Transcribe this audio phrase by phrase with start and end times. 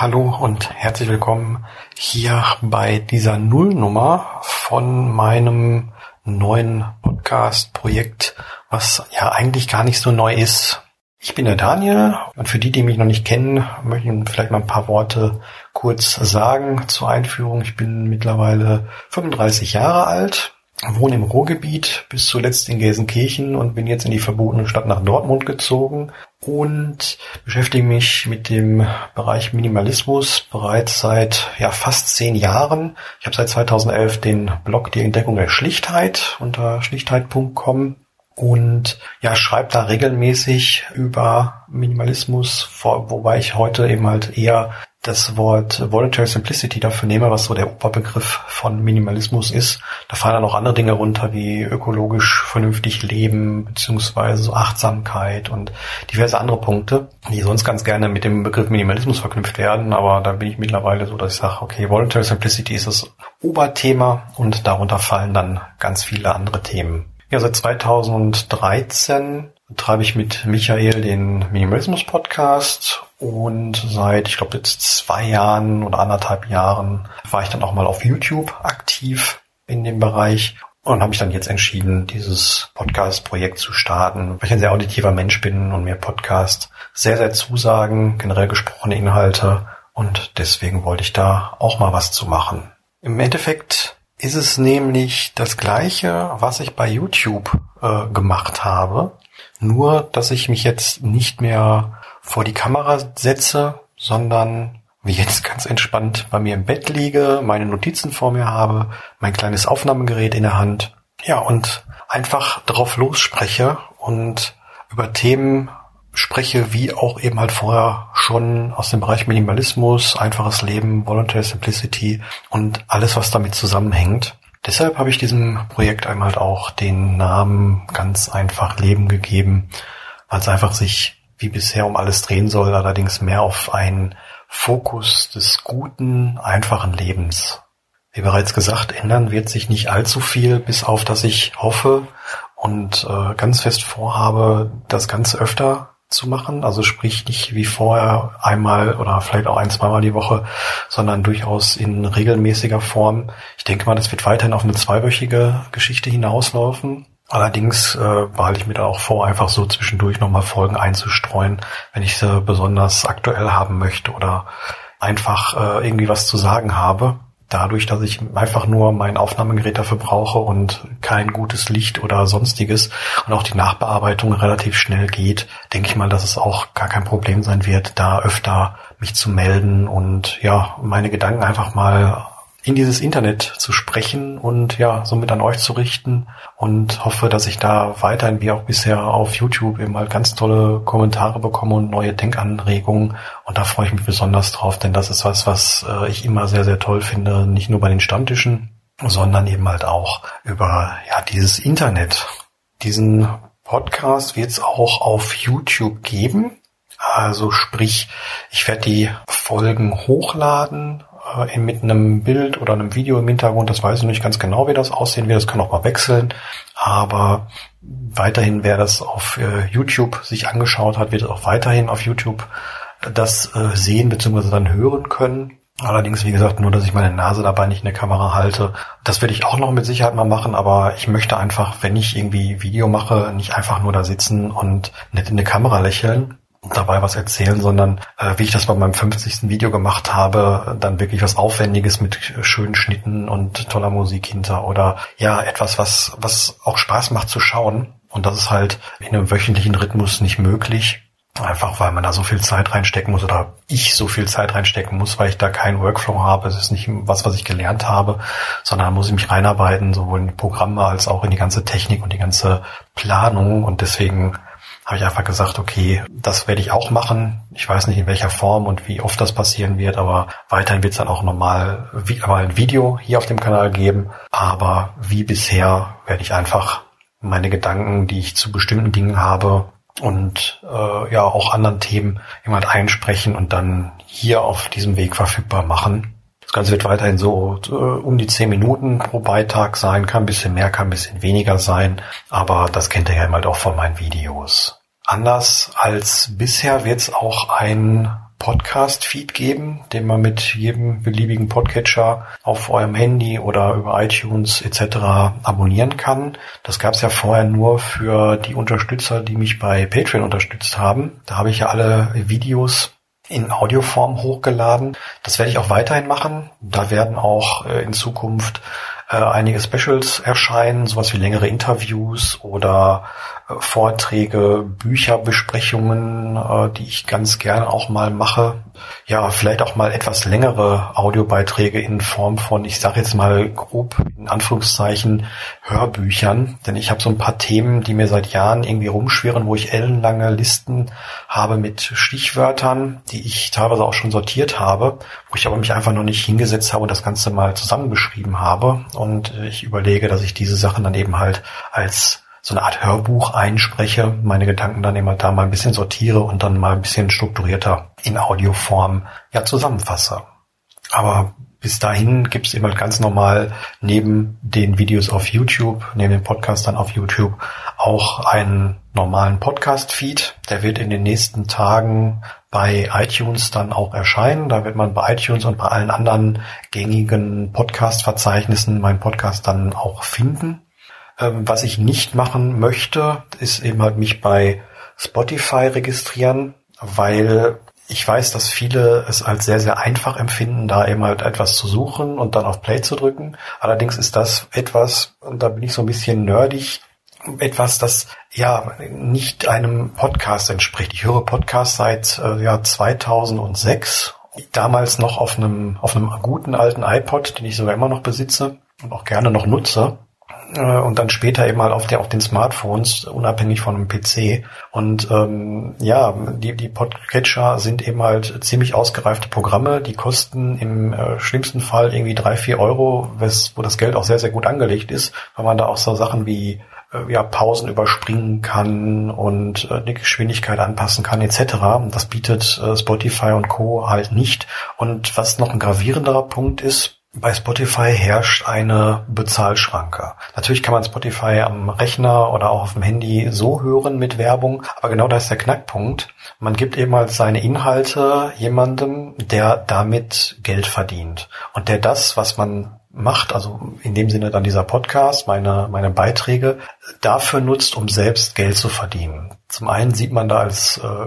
[0.00, 5.92] hallo und herzlich willkommen hier bei dieser Nullnummer von meinem
[6.24, 8.34] neuen Podcast-Projekt,
[8.70, 10.80] was ja eigentlich gar nicht so neu ist.
[11.18, 14.50] Ich bin der Daniel und für die, die mich noch nicht kennen, möchte ich vielleicht
[14.50, 15.42] mal ein paar Worte
[15.74, 17.60] kurz sagen zur Einführung.
[17.60, 20.54] Ich bin mittlerweile 35 Jahre alt,
[20.94, 25.04] wohne im Ruhrgebiet, bis zuletzt in Gelsenkirchen und bin jetzt in die verbotene Stadt nach
[25.04, 26.10] Dortmund gezogen
[26.44, 32.96] und beschäftige mich mit dem Bereich Minimalismus bereits seit ja, fast zehn Jahren.
[33.20, 37.96] Ich habe seit 2011 den Blog Die Entdeckung der Schlichtheit unter schlichtheit.com
[38.34, 44.72] und ja, schreibt da regelmäßig über Minimalismus, wobei ich heute eben halt eher
[45.02, 49.80] das Wort Voluntary Simplicity dafür nehme, was so der Oberbegriff von Minimalismus ist.
[50.08, 55.72] Da fallen dann auch andere Dinge runter, wie ökologisch vernünftig leben, beziehungsweise so Achtsamkeit und
[56.12, 59.94] diverse andere Punkte, die sonst ganz gerne mit dem Begriff Minimalismus verknüpft werden.
[59.94, 64.24] Aber da bin ich mittlerweile so, dass ich sage, okay, Voluntary Simplicity ist das Oberthema
[64.36, 67.06] und darunter fallen dann ganz viele andere Themen.
[67.30, 74.80] Ja, seit 2013 treibe ich mit Michael den Minimalismus Podcast und seit, ich glaube jetzt
[74.80, 80.00] zwei Jahren oder anderthalb Jahren war ich dann auch mal auf YouTube aktiv in dem
[80.00, 84.72] Bereich und habe mich dann jetzt entschieden, dieses Podcast-Projekt zu starten, weil ich ein sehr
[84.72, 91.04] auditiver Mensch bin und mir Podcast sehr, sehr zusagen, generell gesprochene Inhalte und deswegen wollte
[91.04, 92.72] ich da auch mal was zu machen.
[93.02, 99.12] Im Endeffekt ist es nämlich das gleiche, was ich bei YouTube äh, gemacht habe.
[99.60, 105.66] Nur, dass ich mich jetzt nicht mehr vor die Kamera setze, sondern wie jetzt ganz
[105.66, 108.90] entspannt bei mir im Bett liege, meine Notizen vor mir habe,
[109.20, 110.94] mein kleines Aufnahmegerät in der Hand.
[111.22, 114.54] Ja, und einfach drauf losspreche und
[114.90, 115.70] über Themen
[116.12, 122.22] spreche, wie auch eben halt vorher schon aus dem Bereich Minimalismus, einfaches Leben, Voluntary Simplicity
[122.48, 124.36] und alles, was damit zusammenhängt.
[124.66, 129.70] Deshalb habe ich diesem Projekt einmal halt auch den Namen ganz einfach Leben gegeben,
[130.28, 134.14] weil es einfach sich wie bisher um alles drehen soll, allerdings mehr auf einen
[134.48, 137.62] Fokus des guten, einfachen Lebens.
[138.12, 142.06] Wie bereits gesagt, ändern wird sich nicht allzu viel, bis auf dass ich hoffe
[142.56, 146.64] und äh, ganz fest vorhabe, das Ganze öfter zu machen.
[146.64, 150.44] Also sprich nicht wie vorher einmal oder vielleicht auch ein, zweimal die Woche,
[150.88, 153.30] sondern durchaus in regelmäßiger Form.
[153.56, 157.06] Ich denke mal, das wird weiterhin auf eine zweiwöchige Geschichte hinauslaufen.
[157.28, 161.60] Allerdings äh, behalte ich mir da auch vor, einfach so zwischendurch nochmal Folgen einzustreuen,
[161.92, 164.46] wenn ich sie besonders aktuell haben möchte oder
[164.98, 167.20] einfach äh, irgendwie was zu sagen habe
[167.50, 172.90] dadurch, dass ich einfach nur mein Aufnahmegerät dafür brauche und kein gutes Licht oder sonstiges
[173.26, 177.04] und auch die Nachbearbeitung relativ schnell geht, denke ich mal, dass es auch gar kein
[177.04, 182.26] Problem sein wird, da öfter mich zu melden und ja, meine Gedanken einfach mal
[182.62, 186.26] in dieses Internet zu sprechen und ja, somit an euch zu richten
[186.56, 190.80] und hoffe, dass ich da weiterhin wie auch bisher auf YouTube eben halt ganz tolle
[190.80, 195.24] Kommentare bekomme und neue Denkanregungen und da freue ich mich besonders drauf, denn das ist
[195.24, 198.70] was, was äh, ich immer sehr, sehr toll finde, nicht nur bei den Stammtischen,
[199.06, 202.26] sondern eben halt auch über ja, dieses Internet.
[202.82, 203.28] Diesen
[203.64, 206.56] Podcast wird es auch auf YouTube geben.
[206.98, 208.08] Also sprich,
[208.50, 211.04] ich werde die Folgen hochladen
[211.48, 213.70] äh, mit einem Bild oder einem Video im Hintergrund.
[213.70, 215.36] Das weiß ich nicht ganz genau, wie das aussehen wird.
[215.36, 216.32] Das kann auch mal wechseln.
[216.74, 217.48] Aber
[217.80, 222.46] weiterhin, wer das auf äh, YouTube sich angeschaut hat, wird auch weiterhin auf YouTube
[223.14, 224.50] das äh, sehen bzw.
[224.50, 225.58] dann hören können.
[225.82, 228.74] Allerdings, wie gesagt, nur, dass ich meine Nase dabei nicht in der Kamera halte.
[229.02, 232.16] Das werde ich auch noch mit Sicherheit mal machen, aber ich möchte einfach, wenn ich
[232.16, 236.36] irgendwie Video mache, nicht einfach nur da sitzen und nicht in die Kamera lächeln,
[236.74, 239.48] dabei was erzählen, sondern äh, wie ich das bei meinem 50.
[239.48, 244.96] Video gemacht habe, dann wirklich was Aufwendiges mit schönen Schnitten und toller Musik hinter oder
[245.18, 247.94] ja, etwas, was, was auch Spaß macht zu schauen.
[248.08, 251.02] Und das ist halt in einem wöchentlichen Rhythmus nicht möglich.
[251.40, 254.98] Einfach weil man da so viel Zeit reinstecken muss oder ich so viel Zeit reinstecken
[254.98, 256.48] muss, weil ich da keinen Workflow habe.
[256.48, 258.18] Es ist nicht was, was ich gelernt habe,
[258.64, 261.64] sondern da muss ich mich reinarbeiten, sowohl in die Programme als auch in die ganze
[261.64, 262.62] Technik und die ganze
[262.96, 263.62] Planung.
[263.62, 264.36] Und deswegen
[264.90, 267.42] habe ich einfach gesagt, okay, das werde ich auch machen.
[267.54, 270.94] Ich weiß nicht in welcher Form und wie oft das passieren wird, aber weiterhin wird
[270.94, 271.88] es dann auch nochmal
[272.26, 274.10] mal ein Video hier auf dem Kanal geben.
[274.32, 276.82] Aber wie bisher werde ich einfach
[277.20, 279.66] meine Gedanken, die ich zu bestimmten Dingen habe
[280.00, 285.62] und äh, ja auch anderen Themen jemand einsprechen und dann hier auf diesem Weg verfügbar
[285.62, 286.16] machen.
[286.40, 290.26] Das Ganze wird weiterhin so äh, um die zehn Minuten pro Beitrag sein, kann ein
[290.26, 293.76] bisschen mehr, kann ein bisschen weniger sein, aber das kennt ihr ja halt auch von
[293.76, 294.79] meinen Videos.
[295.10, 302.28] Anders als bisher wird es auch ein Podcast-Feed geben, den man mit jedem beliebigen Podcatcher
[302.44, 304.98] auf eurem Handy oder über iTunes etc.
[305.42, 306.38] abonnieren kann.
[306.62, 311.20] Das gab es ja vorher nur für die Unterstützer, die mich bei Patreon unterstützt haben.
[311.26, 312.92] Da habe ich ja alle Videos
[313.28, 314.96] in Audioform hochgeladen.
[315.24, 316.50] Das werde ich auch weiterhin machen.
[316.60, 318.60] Da werden auch äh, in Zukunft
[319.10, 323.04] äh, einige Specials erscheinen, sowas wie längere Interviews oder
[323.58, 328.62] Vorträge, Bücherbesprechungen, äh, die ich ganz gerne auch mal mache.
[329.06, 333.96] Ja, vielleicht auch mal etwas längere Audiobeiträge in Form von, ich sage jetzt mal grob
[334.16, 335.26] in Anführungszeichen,
[335.62, 336.58] Hörbüchern.
[336.66, 339.72] Denn ich habe so ein paar Themen, die mir seit Jahren irgendwie rumschwirren, wo ich
[339.72, 340.90] ellenlange Listen
[341.28, 344.98] habe mit Stichwörtern, die ich teilweise auch schon sortiert habe,
[345.28, 348.84] wo ich aber mich einfach noch nicht hingesetzt habe und das Ganze mal zusammengeschrieben habe.
[348.94, 351.42] Und ich überlege, dass ich diese Sachen dann eben halt
[351.72, 356.20] als so eine Art Hörbuch einspreche, meine Gedanken dann immer da mal ein bisschen sortiere
[356.20, 360.22] und dann mal ein bisschen strukturierter in Audioform ja zusammenfasse.
[360.90, 363.52] Aber bis dahin gibt's immer ganz normal
[363.82, 367.34] neben den Videos auf YouTube, neben den Podcast dann auf YouTube
[367.76, 370.36] auch einen normalen Podcast-Feed.
[370.48, 374.48] Der wird in den nächsten Tagen bei iTunes dann auch erscheinen.
[374.48, 376.40] Da wird man bei iTunes und bei allen anderen
[376.70, 380.62] gängigen Podcast-Verzeichnissen meinen Podcast dann auch finden.
[381.20, 384.62] Ähm, was ich nicht machen möchte, ist eben halt mich bei
[384.96, 387.58] Spotify registrieren, weil
[387.88, 391.66] ich weiß, dass viele es als sehr, sehr einfach empfinden, da eben halt etwas zu
[391.66, 393.36] suchen und dann auf Play zu drücken.
[393.58, 396.80] Allerdings ist das etwas, und da bin ich so ein bisschen nerdig,
[397.38, 400.94] etwas, das ja nicht einem Podcast entspricht.
[400.94, 404.14] Ich höre Podcasts seit äh, ja 2006,
[404.52, 408.56] damals noch auf einem auf einem guten alten iPod, den ich sogar immer noch besitze
[408.82, 409.98] und auch gerne noch nutze
[410.58, 414.44] und dann später eben halt auf, der, auf den Smartphones, unabhängig von einem PC.
[414.70, 420.92] Und ähm, ja, die, die Podcatcher sind eben halt ziemlich ausgereifte Programme, die kosten im
[420.92, 424.46] äh, schlimmsten Fall irgendwie drei, vier Euro, wes, wo das Geld auch sehr, sehr gut
[424.46, 426.60] angelegt ist, weil man da auch so Sachen wie
[426.92, 431.56] äh, ja, Pausen überspringen kann und äh, die Geschwindigkeit anpassen kann etc.
[431.90, 433.88] Das bietet äh, Spotify und Co.
[433.88, 434.46] halt nicht.
[434.76, 440.14] Und was noch ein gravierenderer Punkt ist, bei Spotify herrscht eine Bezahlschranke.
[440.36, 444.62] Natürlich kann man Spotify am Rechner oder auch auf dem Handy so hören mit Werbung,
[444.76, 446.08] aber genau da ist der Knackpunkt.
[446.38, 452.36] Man gibt eben halt seine Inhalte jemandem, der damit Geld verdient und der das, was
[452.36, 456.58] man macht, also in dem Sinne dann dieser Podcast, meine, meine Beiträge,
[457.00, 459.34] dafür nutzt, um selbst Geld zu verdienen.
[459.48, 461.06] Zum einen sieht man da als äh,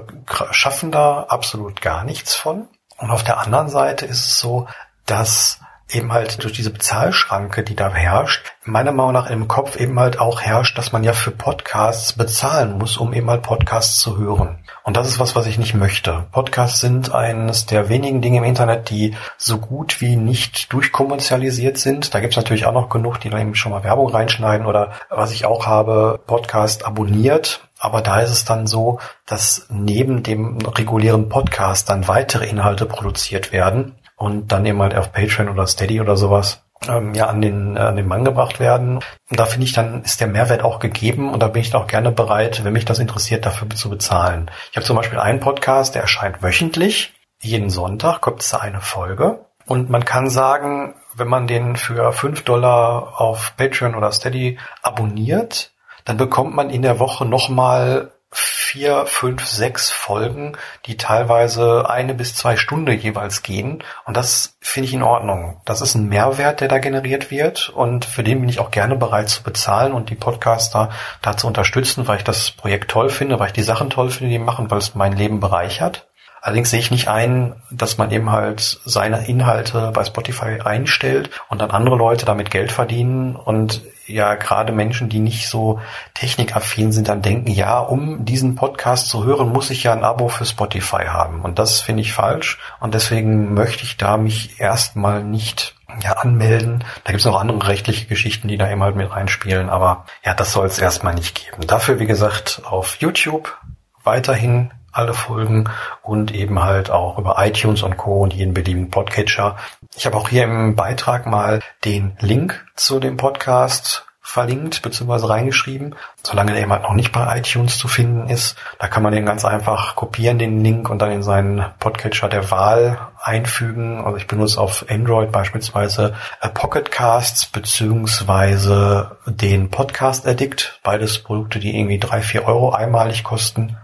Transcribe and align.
Schaffender 0.51 1.25
absolut 1.29 1.81
gar 1.81 2.03
nichts 2.03 2.35
von. 2.35 2.67
Und 2.97 3.11
auf 3.11 3.23
der 3.23 3.39
anderen 3.39 3.69
Seite 3.69 4.05
ist 4.05 4.25
es 4.25 4.39
so, 4.39 4.67
dass 5.05 5.59
eben 5.91 6.11
halt 6.11 6.43
durch 6.43 6.53
diese 6.53 6.71
Bezahlschranke, 6.71 7.63
die 7.63 7.75
da 7.75 7.93
herrscht, 7.93 8.53
meiner 8.65 8.91
Meinung 8.91 9.13
nach 9.13 9.29
im 9.29 9.47
Kopf 9.47 9.75
eben 9.75 9.99
halt 9.99 10.19
auch 10.19 10.41
herrscht, 10.41 10.77
dass 10.77 10.91
man 10.91 11.03
ja 11.03 11.13
für 11.13 11.31
Podcasts 11.31 12.13
bezahlen 12.13 12.77
muss, 12.77 12.97
um 12.97 13.13
eben 13.13 13.29
halt 13.29 13.41
Podcasts 13.41 13.99
zu 13.99 14.17
hören. 14.17 14.63
Und 14.83 14.97
das 14.97 15.07
ist 15.07 15.19
was, 15.19 15.35
was 15.35 15.47
ich 15.47 15.57
nicht 15.57 15.75
möchte. 15.75 16.25
Podcasts 16.31 16.79
sind 16.79 17.13
eines 17.13 17.65
der 17.65 17.89
wenigen 17.89 18.21
Dinge 18.21 18.39
im 18.39 18.43
Internet, 18.43 18.89
die 18.89 19.15
so 19.37 19.57
gut 19.57 20.01
wie 20.01 20.15
nicht 20.15 20.71
durchkommerzialisiert 20.73 21.77
sind. 21.77 22.13
Da 22.13 22.19
gibt's 22.19 22.37
natürlich 22.37 22.65
auch 22.65 22.73
noch 22.73 22.89
genug, 22.89 23.19
die 23.19 23.29
da 23.29 23.39
eben 23.39 23.55
schon 23.55 23.71
mal 23.71 23.83
Werbung 23.83 24.09
reinschneiden 24.09 24.65
oder 24.65 24.91
was 25.09 25.31
ich 25.31 25.45
auch 25.45 25.67
habe, 25.67 26.19
Podcast 26.25 26.85
abonniert. 26.85 27.67
Aber 27.79 28.01
da 28.01 28.21
ist 28.21 28.31
es 28.31 28.45
dann 28.45 28.65
so, 28.65 28.99
dass 29.25 29.67
neben 29.69 30.23
dem 30.23 30.57
regulären 30.59 31.27
Podcast 31.27 31.89
dann 31.89 32.07
weitere 32.07 32.47
Inhalte 32.47 32.85
produziert 32.85 33.51
werden 33.51 33.95
und 34.23 34.53
dann 34.53 34.65
eben 34.65 34.81
halt 34.81 34.95
auf 34.95 35.11
Patreon 35.11 35.49
oder 35.49 35.67
Steady 35.67 35.99
oder 35.99 36.15
sowas 36.15 36.63
ähm, 36.87 37.13
ja 37.13 37.27
an 37.27 37.41
den, 37.41 37.75
äh, 37.75 37.79
an 37.81 37.97
den 37.97 38.07
Mann 38.07 38.23
gebracht 38.23 38.61
werden. 38.61 39.01
Und 39.29 39.39
da 39.39 39.45
finde 39.45 39.65
ich, 39.65 39.73
dann 39.73 40.01
ist 40.03 40.21
der 40.21 40.27
Mehrwert 40.27 40.63
auch 40.63 40.79
gegeben 40.79 41.33
und 41.33 41.43
da 41.43 41.49
bin 41.49 41.61
ich 41.61 41.75
auch 41.75 41.87
gerne 41.87 42.09
bereit, 42.09 42.63
wenn 42.63 42.71
mich 42.71 42.85
das 42.85 42.99
interessiert, 42.99 43.45
dafür 43.45 43.69
zu 43.69 43.89
bezahlen. 43.89 44.49
Ich 44.71 44.77
habe 44.77 44.85
zum 44.85 44.95
Beispiel 44.95 45.19
einen 45.19 45.41
Podcast, 45.41 45.93
der 45.93 46.03
erscheint 46.03 46.41
wöchentlich. 46.41 47.13
Jeden 47.41 47.69
Sonntag 47.69 48.21
kommt 48.21 48.41
es 48.41 48.49
da 48.49 48.59
eine 48.59 48.79
Folge. 48.79 49.45
Und 49.65 49.89
man 49.89 50.05
kann 50.05 50.29
sagen, 50.29 50.95
wenn 51.15 51.27
man 51.27 51.45
den 51.45 51.75
für 51.75 52.13
fünf 52.13 52.43
Dollar 52.43 53.19
auf 53.19 53.57
Patreon 53.57 53.93
oder 53.93 54.13
Steady 54.13 54.57
abonniert, 54.81 55.73
dann 56.05 56.15
bekommt 56.15 56.55
man 56.55 56.69
in 56.69 56.81
der 56.81 56.99
Woche 56.99 57.25
nochmal 57.25 58.12
vier, 58.33 59.05
fünf, 59.05 59.45
sechs 59.45 59.91
Folgen, 59.91 60.57
die 60.85 60.97
teilweise 60.97 61.89
eine 61.89 62.13
bis 62.13 62.35
zwei 62.35 62.57
Stunden 62.57 62.91
jeweils 62.91 63.43
gehen. 63.43 63.83
Und 64.05 64.17
das 64.17 64.57
finde 64.59 64.87
ich 64.87 64.93
in 64.93 65.03
Ordnung. 65.03 65.61
Das 65.65 65.81
ist 65.81 65.95
ein 65.95 66.09
Mehrwert, 66.09 66.61
der 66.61 66.67
da 66.67 66.79
generiert 66.79 67.31
wird. 67.31 67.69
Und 67.69 68.05
für 68.05 68.23
den 68.23 68.41
bin 68.41 68.49
ich 68.49 68.59
auch 68.59 68.71
gerne 68.71 68.95
bereit 68.95 69.29
zu 69.29 69.43
bezahlen 69.43 69.93
und 69.93 70.09
die 70.09 70.15
Podcaster 70.15 70.89
da 71.21 71.37
zu 71.37 71.47
unterstützen, 71.47 72.07
weil 72.07 72.17
ich 72.17 72.23
das 72.23 72.51
Projekt 72.51 72.91
toll 72.91 73.09
finde, 73.09 73.39
weil 73.39 73.47
ich 73.47 73.53
die 73.53 73.63
Sachen 73.63 73.89
toll 73.89 74.09
finde, 74.09 74.31
die 74.31 74.39
machen, 74.39 74.69
weil 74.71 74.79
es 74.79 74.95
mein 74.95 75.13
Leben 75.13 75.39
bereichert. 75.39 76.07
Allerdings 76.43 76.71
sehe 76.71 76.79
ich 76.81 76.91
nicht 76.91 77.07
ein, 77.07 77.55
dass 77.71 77.97
man 77.97 78.11
eben 78.11 78.29
halt 78.29 78.81
seine 78.83 79.27
Inhalte 79.27 79.91
bei 79.93 80.03
Spotify 80.03 80.59
einstellt 80.61 81.29
und 81.47 81.61
dann 81.61 81.71
andere 81.71 81.95
Leute 81.95 82.25
damit 82.25 82.51
Geld 82.51 82.69
verdienen 82.69 83.37
und 83.37 83.81
ja 84.07 84.35
gerade 84.35 84.73
Menschen, 84.73 85.07
die 85.07 85.19
nicht 85.19 85.47
so 85.47 85.79
technikaffin 86.13 86.91
sind, 86.91 87.07
dann 87.07 87.21
denken, 87.21 87.49
ja, 87.49 87.79
um 87.79 88.25
diesen 88.25 88.55
Podcast 88.55 89.07
zu 89.07 89.23
hören, 89.23 89.53
muss 89.53 89.69
ich 89.69 89.83
ja 89.83 89.93
ein 89.93 90.03
Abo 90.03 90.27
für 90.27 90.45
Spotify 90.45 91.05
haben. 91.05 91.43
Und 91.43 91.59
das 91.59 91.79
finde 91.79 92.01
ich 92.01 92.11
falsch. 92.11 92.59
Und 92.81 92.93
deswegen 92.93 93.53
möchte 93.53 93.83
ich 93.83 93.95
da 93.95 94.17
mich 94.17 94.59
erstmal 94.59 95.23
nicht 95.23 95.75
ja, 96.01 96.17
anmelden. 96.17 96.83
Da 97.05 97.11
gibt 97.11 97.21
es 97.21 97.25
noch 97.25 97.39
andere 97.39 97.65
rechtliche 97.69 98.07
Geschichten, 98.07 98.49
die 98.49 98.57
da 98.57 98.69
eben 98.69 98.83
halt 98.83 98.97
mit 98.97 99.09
reinspielen. 99.09 99.69
Aber 99.69 100.03
ja, 100.25 100.33
das 100.33 100.51
soll 100.51 100.67
es 100.67 100.77
erstmal 100.77 101.13
nicht 101.13 101.41
geben. 101.41 101.65
Dafür, 101.67 102.01
wie 102.01 102.05
gesagt, 102.05 102.63
auf 102.65 102.97
YouTube 102.97 103.57
weiterhin 104.03 104.71
alle 104.93 105.13
Folgen 105.13 105.69
und 106.01 106.33
eben 106.33 106.63
halt 106.63 106.89
auch 106.89 107.17
über 107.17 107.35
iTunes 107.39 107.83
und 107.83 107.97
Co. 107.97 108.21
und 108.21 108.33
jeden 108.33 108.53
beliebigen 108.53 108.89
Podcatcher. 108.89 109.57
Ich 109.95 110.05
habe 110.05 110.17
auch 110.17 110.29
hier 110.29 110.43
im 110.43 110.75
Beitrag 110.75 111.25
mal 111.25 111.59
den 111.83 112.15
Link 112.19 112.65
zu 112.75 112.99
dem 112.99 113.17
Podcast 113.17 114.05
verlinkt 114.25 114.81
bzw. 114.81 115.27
reingeschrieben, 115.27 115.95
solange 116.23 116.53
der 116.53 116.61
eben 116.61 116.71
halt 116.71 116.83
noch 116.83 116.93
nicht 116.93 117.11
bei 117.11 117.37
iTunes 117.37 117.77
zu 117.77 117.89
finden 117.89 118.29
ist. 118.29 118.55
Da 118.79 118.87
kann 118.87 119.03
man 119.03 119.11
den 119.11 119.25
ganz 119.25 119.43
einfach 119.43 119.95
kopieren, 119.95 120.39
den 120.39 120.63
Link, 120.63 120.89
und 120.89 121.01
dann 121.01 121.11
in 121.11 121.23
seinen 121.23 121.65
Podcatcher 121.79 122.29
der 122.29 122.49
Wahl 122.49 122.97
einfügen. 123.21 124.03
Also 124.03 124.17
ich 124.17 124.25
benutze 124.25 124.61
auf 124.61 124.85
Android 124.89 125.31
beispielsweise 125.31 126.15
Pocket 126.53 126.89
Casts 126.89 127.45
beziehungsweise 127.47 129.17
den 129.25 129.69
Podcast 129.69 130.25
Addict, 130.25 130.79
beides 130.83 131.19
Produkte, 131.19 131.59
die 131.59 131.77
irgendwie 131.77 131.99
drei, 131.99 132.21
vier 132.21 132.47
Euro 132.47 132.71
einmalig 132.71 133.25
kosten. 133.25 133.77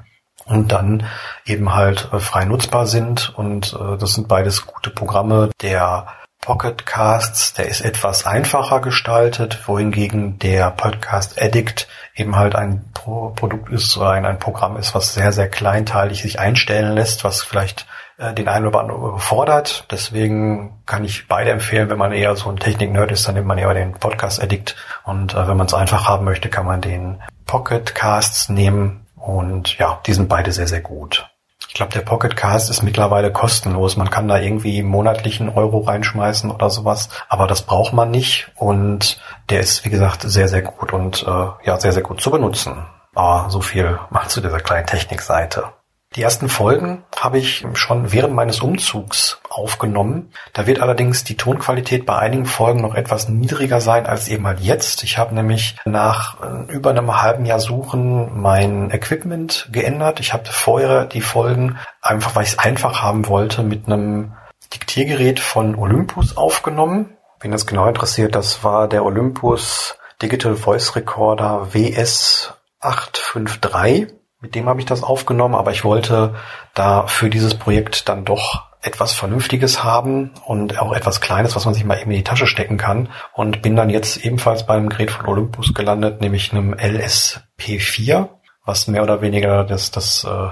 Und 0.49 0.71
dann 0.71 1.05
eben 1.45 1.73
halt 1.73 2.09
äh, 2.11 2.19
frei 2.19 2.45
nutzbar 2.45 2.87
sind. 2.87 3.33
Und 3.35 3.73
äh, 3.73 3.97
das 3.97 4.13
sind 4.13 4.27
beides 4.27 4.65
gute 4.65 4.89
Programme. 4.89 5.49
Der 5.61 6.07
Pocket 6.41 6.85
Casts, 6.85 7.53
der 7.53 7.67
ist 7.67 7.81
etwas 7.81 8.25
einfacher 8.25 8.79
gestaltet, 8.79 9.67
wohingegen 9.67 10.39
der 10.39 10.71
Podcast 10.71 11.39
Addict 11.39 11.87
eben 12.15 12.35
halt 12.37 12.55
ein 12.55 12.85
Pro 12.93 13.29
Produkt 13.29 13.71
ist 13.71 13.97
ein, 13.97 14.25
ein 14.25 14.39
Programm 14.39 14.77
ist, 14.77 14.95
was 14.95 15.13
sehr, 15.13 15.31
sehr 15.31 15.49
kleinteilig 15.49 16.21
sich 16.21 16.39
einstellen 16.39 16.93
lässt, 16.93 17.23
was 17.23 17.43
vielleicht 17.43 17.85
äh, 18.17 18.33
den 18.33 18.47
einen 18.47 18.65
oder 18.65 18.79
anderen 18.79 19.01
überfordert. 19.01 19.85
Deswegen 19.91 20.81
kann 20.85 21.03
ich 21.03 21.27
beide 21.27 21.51
empfehlen, 21.51 21.89
wenn 21.89 21.97
man 21.97 22.13
eher 22.13 22.35
so 22.35 22.49
ein 22.49 22.57
Technik-Nerd 22.57 23.11
ist, 23.11 23.27
dann 23.27 23.35
nimmt 23.35 23.47
man 23.47 23.57
eher 23.57 23.73
den 23.73 23.93
Podcast 23.93 24.41
Addict 24.41 24.75
und 25.03 25.33
äh, 25.33 25.47
wenn 25.47 25.57
man 25.57 25.67
es 25.67 25.73
einfach 25.73 26.07
haben 26.07 26.25
möchte, 26.25 26.49
kann 26.49 26.65
man 26.65 26.81
den 26.81 27.21
Pocket 27.45 27.93
Casts 27.93 28.49
nehmen 28.49 29.05
und 29.19 29.77
ja, 29.77 29.99
die 30.05 30.13
sind 30.13 30.29
beide 30.29 30.51
sehr, 30.51 30.67
sehr 30.67 30.81
gut. 30.81 31.29
Ich 31.67 31.75
glaube, 31.75 31.93
der 31.93 32.01
Pocket 32.01 32.35
Cast 32.35 32.69
ist 32.69 32.81
mittlerweile 32.81 33.31
kostenlos. 33.31 33.95
Man 33.95 34.09
kann 34.09 34.27
da 34.27 34.39
irgendwie 34.39 34.81
monatlichen 34.81 35.49
Euro 35.49 35.79
reinschmeißen 35.79 36.49
oder 36.49 36.69
sowas, 36.69 37.09
aber 37.27 37.47
das 37.47 37.61
braucht 37.61 37.93
man 37.93 38.09
nicht 38.09 38.51
und 38.55 39.21
der 39.49 39.59
ist, 39.59 39.85
wie 39.85 39.89
gesagt, 39.89 40.23
sehr, 40.23 40.47
sehr 40.47 40.63
gut 40.63 40.93
und 40.93 41.23
äh, 41.23 41.47
ja, 41.65 41.79
sehr, 41.79 41.91
sehr 41.91 42.01
gut 42.01 42.21
zu 42.21 42.31
benutzen. 42.31 42.85
Aber 43.13 43.49
so 43.49 43.61
viel 43.61 43.99
macht 44.09 44.31
zu 44.31 44.41
dieser 44.41 44.59
kleinen 44.59 44.87
Technikseite. 44.87 45.65
Die 46.15 46.23
ersten 46.23 46.49
Folgen 46.49 47.03
habe 47.15 47.37
ich 47.37 47.67
schon 47.73 48.11
während 48.11 48.33
meines 48.33 48.61
Umzugs 48.61 49.39
aufgenommen. 49.47 50.33
Da 50.53 50.65
wird 50.65 50.79
allerdings 50.79 51.23
die 51.23 51.37
Tonqualität 51.37 52.07
bei 52.07 52.17
einigen 52.17 52.47
Folgen 52.47 52.81
noch 52.81 52.95
etwas 52.95 53.29
niedriger 53.29 53.79
sein 53.79 54.07
als 54.07 54.27
eben 54.27 54.47
halt 54.47 54.59
jetzt. 54.59 55.03
Ich 55.03 55.19
habe 55.19 55.35
nämlich 55.35 55.75
nach 55.85 56.41
äh, 56.41 56.71
über 56.71 56.89
einem 56.89 57.21
halben 57.21 57.45
Jahr 57.45 57.59
Suchen 57.59 58.41
mein 58.41 58.89
Equipment 58.89 59.69
geändert. 59.71 60.19
Ich 60.19 60.33
habe 60.33 60.45
vorher 60.45 61.05
die 61.05 61.21
Folgen 61.21 61.77
einfach, 62.01 62.35
weil 62.35 62.43
ich 62.43 62.53
es 62.53 62.59
einfach 62.59 63.03
haben 63.03 63.27
wollte, 63.27 63.61
mit 63.61 63.85
einem 63.85 64.33
Diktiergerät 64.73 65.39
von 65.39 65.75
Olympus 65.75 66.37
aufgenommen. 66.37 67.17
Wen 67.39 67.51
das 67.51 67.67
genau 67.67 67.87
interessiert, 67.87 68.33
das 68.33 68.63
war 68.63 68.87
der 68.87 69.05
Olympus 69.05 69.99
Digital 70.23 70.55
Voice 70.55 70.95
Recorder 70.95 71.73
WS 71.73 72.53
853 72.79 74.18
mit 74.41 74.55
dem 74.55 74.67
habe 74.69 74.79
ich 74.79 74.85
das 74.85 75.03
aufgenommen, 75.03 75.55
aber 75.55 75.71
ich 75.71 75.83
wollte 75.83 76.35
da 76.73 77.07
für 77.07 77.29
dieses 77.29 77.55
Projekt 77.55 78.07
dann 78.07 78.25
doch 78.25 78.69
etwas 78.81 79.11
Vernünftiges 79.11 79.83
haben 79.83 80.31
und 80.45 80.79
auch 80.79 80.93
etwas 80.93 81.19
Kleines, 81.19 81.55
was 81.55 81.65
man 81.65 81.73
sich 81.73 81.83
mal 81.83 81.99
eben 81.99 82.11
in 82.11 82.17
die 82.17 82.23
Tasche 82.23 82.47
stecken 82.47 82.77
kann. 82.77 83.09
Und 83.33 83.61
bin 83.61 83.75
dann 83.75 83.89
jetzt 83.89 84.23
ebenfalls 84.23 84.65
bei 84.65 84.75
einem 84.75 84.89
Gerät 84.89 85.11
von 85.11 85.25
Olympus 85.25 85.73
gelandet, 85.73 86.21
nämlich 86.21 86.53
einem 86.53 86.73
LSP4, 86.73 88.29
was 88.65 88.87
mehr 88.87 89.03
oder 89.03 89.21
weniger 89.21 89.65
das, 89.65 89.91
das 89.91 90.23
äh, 90.23 90.47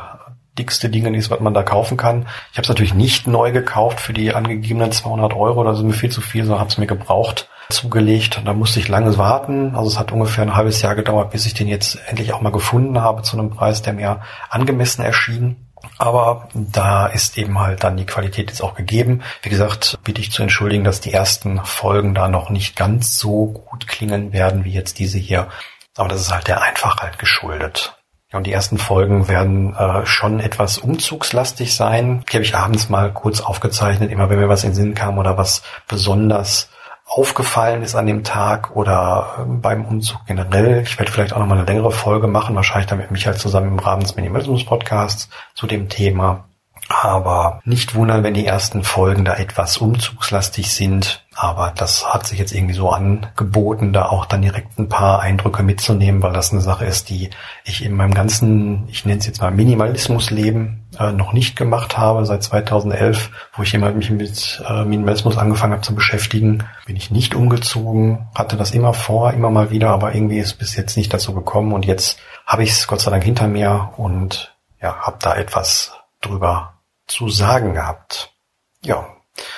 dickste 0.57 0.89
Ding 0.89 1.13
ist, 1.13 1.29
was 1.29 1.39
man 1.39 1.53
da 1.53 1.63
kaufen 1.63 1.97
kann. 1.97 2.27
Ich 2.51 2.57
habe 2.57 2.63
es 2.63 2.69
natürlich 2.69 2.93
nicht 2.93 3.27
neu 3.27 3.51
gekauft 3.51 3.99
für 3.99 4.13
die 4.13 4.33
angegebenen 4.33 4.91
200 4.91 5.33
Euro, 5.33 5.63
das 5.63 5.77
ist 5.77 5.83
mir 5.83 5.93
viel 5.93 6.11
zu 6.11 6.21
viel, 6.21 6.43
sondern 6.43 6.59
habe 6.59 6.69
es 6.69 6.77
mir 6.77 6.87
gebraucht 6.87 7.49
zugelegt. 7.69 8.37
Und 8.37 8.45
da 8.45 8.53
musste 8.53 8.79
ich 8.79 8.87
lange 8.87 9.17
warten. 9.17 9.75
Also 9.75 9.89
es 9.89 9.99
hat 9.99 10.11
ungefähr 10.11 10.43
ein 10.43 10.55
halbes 10.55 10.81
Jahr 10.81 10.95
gedauert, 10.95 11.31
bis 11.31 11.45
ich 11.45 11.53
den 11.53 11.67
jetzt 11.67 11.99
endlich 12.07 12.33
auch 12.33 12.41
mal 12.41 12.51
gefunden 12.51 13.01
habe 13.01 13.23
zu 13.23 13.37
einem 13.37 13.49
Preis, 13.49 13.81
der 13.81 13.93
mir 13.93 14.21
angemessen 14.49 15.03
erschien. 15.03 15.67
Aber 15.97 16.49
da 16.53 17.07
ist 17.07 17.37
eben 17.37 17.59
halt 17.59 17.83
dann 17.83 17.97
die 17.97 18.05
Qualität 18.05 18.49
jetzt 18.49 18.61
auch 18.61 18.75
gegeben. 18.75 19.21
Wie 19.41 19.49
gesagt, 19.49 19.99
bitte 20.03 20.21
ich 20.21 20.31
zu 20.31 20.41
entschuldigen, 20.41 20.83
dass 20.83 21.01
die 21.01 21.13
ersten 21.13 21.63
Folgen 21.63 22.13
da 22.13 22.27
noch 22.27 22.49
nicht 22.49 22.75
ganz 22.75 23.17
so 23.17 23.47
gut 23.47 23.87
klingen 23.87 24.33
werden 24.33 24.63
wie 24.63 24.71
jetzt 24.71 24.99
diese 24.99 25.17
hier. 25.17 25.47
Aber 25.95 26.09
das 26.09 26.21
ist 26.21 26.31
halt 26.31 26.47
der 26.47 26.61
Einfachheit 26.61 27.17
geschuldet. 27.17 27.96
Ja, 28.31 28.39
und 28.39 28.45
die 28.45 28.51
ersten 28.51 28.77
Folgen 28.77 29.29
werden 29.29 29.73
äh, 29.73 30.05
schon 30.05 30.41
etwas 30.41 30.77
umzugslastig 30.77 31.73
sein. 31.73 32.25
Die 32.29 32.35
habe 32.35 32.43
ich 32.43 32.55
abends 32.55 32.89
mal 32.89 33.13
kurz 33.13 33.39
aufgezeichnet, 33.39 34.11
immer 34.11 34.29
wenn 34.29 34.39
mir 34.39 34.49
was 34.49 34.65
in 34.65 34.71
den 34.71 34.75
Sinn 34.75 34.93
kam 34.95 35.17
oder 35.17 35.37
was 35.37 35.63
besonders 35.87 36.69
aufgefallen 37.05 37.83
ist 37.83 37.95
an 37.95 38.05
dem 38.05 38.25
Tag 38.25 38.75
oder 38.75 39.37
ähm, 39.39 39.61
beim 39.61 39.85
Umzug 39.85 40.25
generell. 40.25 40.81
Ich 40.83 40.99
werde 40.99 41.09
vielleicht 41.09 41.31
auch 41.31 41.39
nochmal 41.39 41.57
eine 41.57 41.67
längere 41.67 41.91
Folge 41.91 42.27
machen, 42.27 42.55
wahrscheinlich 42.55 42.87
dann 42.87 42.97
mit 42.97 43.11
Michael 43.11 43.37
zusammen 43.37 43.69
im 43.69 43.79
Rahmen 43.79 44.01
des 44.01 44.17
Minimalismus-Podcasts 44.17 45.29
zu 45.55 45.65
dem 45.65 45.87
Thema. 45.87 46.49
Aber 46.89 47.59
nicht 47.65 47.95
wundern, 47.95 48.23
wenn 48.23 48.33
die 48.33 48.45
ersten 48.45 48.83
Folgen 48.83 49.25
da 49.25 49.35
etwas 49.35 49.77
umzugslastig 49.77 50.71
sind. 50.71 51.25
Aber 51.35 51.73
das 51.75 52.13
hat 52.13 52.25
sich 52.25 52.39
jetzt 52.39 52.53
irgendwie 52.53 52.73
so 52.73 52.89
angeboten, 52.89 53.93
da 53.93 54.07
auch 54.07 54.25
dann 54.25 54.41
direkt 54.41 54.79
ein 54.79 54.89
paar 54.89 55.19
Eindrücke 55.19 55.63
mitzunehmen, 55.63 56.23
weil 56.23 56.33
das 56.33 56.51
eine 56.51 56.61
Sache 56.61 56.85
ist, 56.85 57.09
die 57.09 57.29
ich 57.65 57.83
in 57.83 57.93
meinem 57.93 58.13
ganzen, 58.13 58.87
ich 58.87 59.05
nenne 59.05 59.19
es 59.19 59.27
jetzt 59.27 59.41
mal 59.41 59.51
Minimalismusleben, 59.51 60.87
äh, 60.97 61.11
noch 61.11 61.33
nicht 61.33 61.55
gemacht 61.57 61.97
habe. 61.97 62.25
Seit 62.25 62.43
2011, 62.43 63.31
wo 63.53 63.63
ich 63.63 63.73
immer 63.73 63.91
mich 63.91 64.09
mit 64.09 64.63
äh, 64.67 64.85
Minimalismus 64.85 65.37
angefangen 65.37 65.73
habe 65.73 65.83
zu 65.83 65.93
beschäftigen, 65.93 66.63
bin 66.85 66.95
ich 66.95 67.11
nicht 67.11 67.35
umgezogen, 67.35 68.29
hatte 68.33 68.55
das 68.55 68.71
immer 68.71 68.93
vor, 68.93 69.33
immer 69.33 69.51
mal 69.51 69.69
wieder, 69.71 69.89
aber 69.89 70.15
irgendwie 70.15 70.39
ist 70.39 70.53
bis 70.53 70.75
jetzt 70.75 70.95
nicht 70.95 71.13
dazu 71.13 71.33
gekommen. 71.33 71.73
Und 71.73 71.85
jetzt 71.85 72.17
habe 72.45 72.63
ich 72.63 72.71
es 72.71 72.87
Gott 72.87 73.01
sei 73.01 73.11
Dank 73.11 73.23
hinter 73.23 73.47
mir 73.47 73.91
und 73.97 74.55
ja, 74.81 74.95
habe 75.01 75.17
da 75.19 75.35
etwas 75.35 75.91
drüber 76.21 76.76
zu 77.07 77.29
sagen 77.29 77.73
gehabt. 77.73 78.33
Ja, 78.81 79.07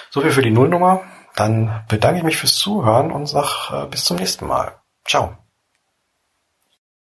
soviel 0.10 0.32
für 0.32 0.41
die 0.41 0.51
Nullnummer. 0.51 1.03
Dann 1.36 1.86
bedanke 1.88 2.20
ich 2.20 2.24
mich 2.24 2.38
fürs 2.38 2.56
Zuhören 2.56 3.12
und 3.12 3.27
sag 3.27 3.72
äh, 3.72 3.86
bis 3.88 4.03
zum 4.03 4.18
nächsten 4.18 4.48
Mal. 4.48 4.82
Ciao. 5.06 5.38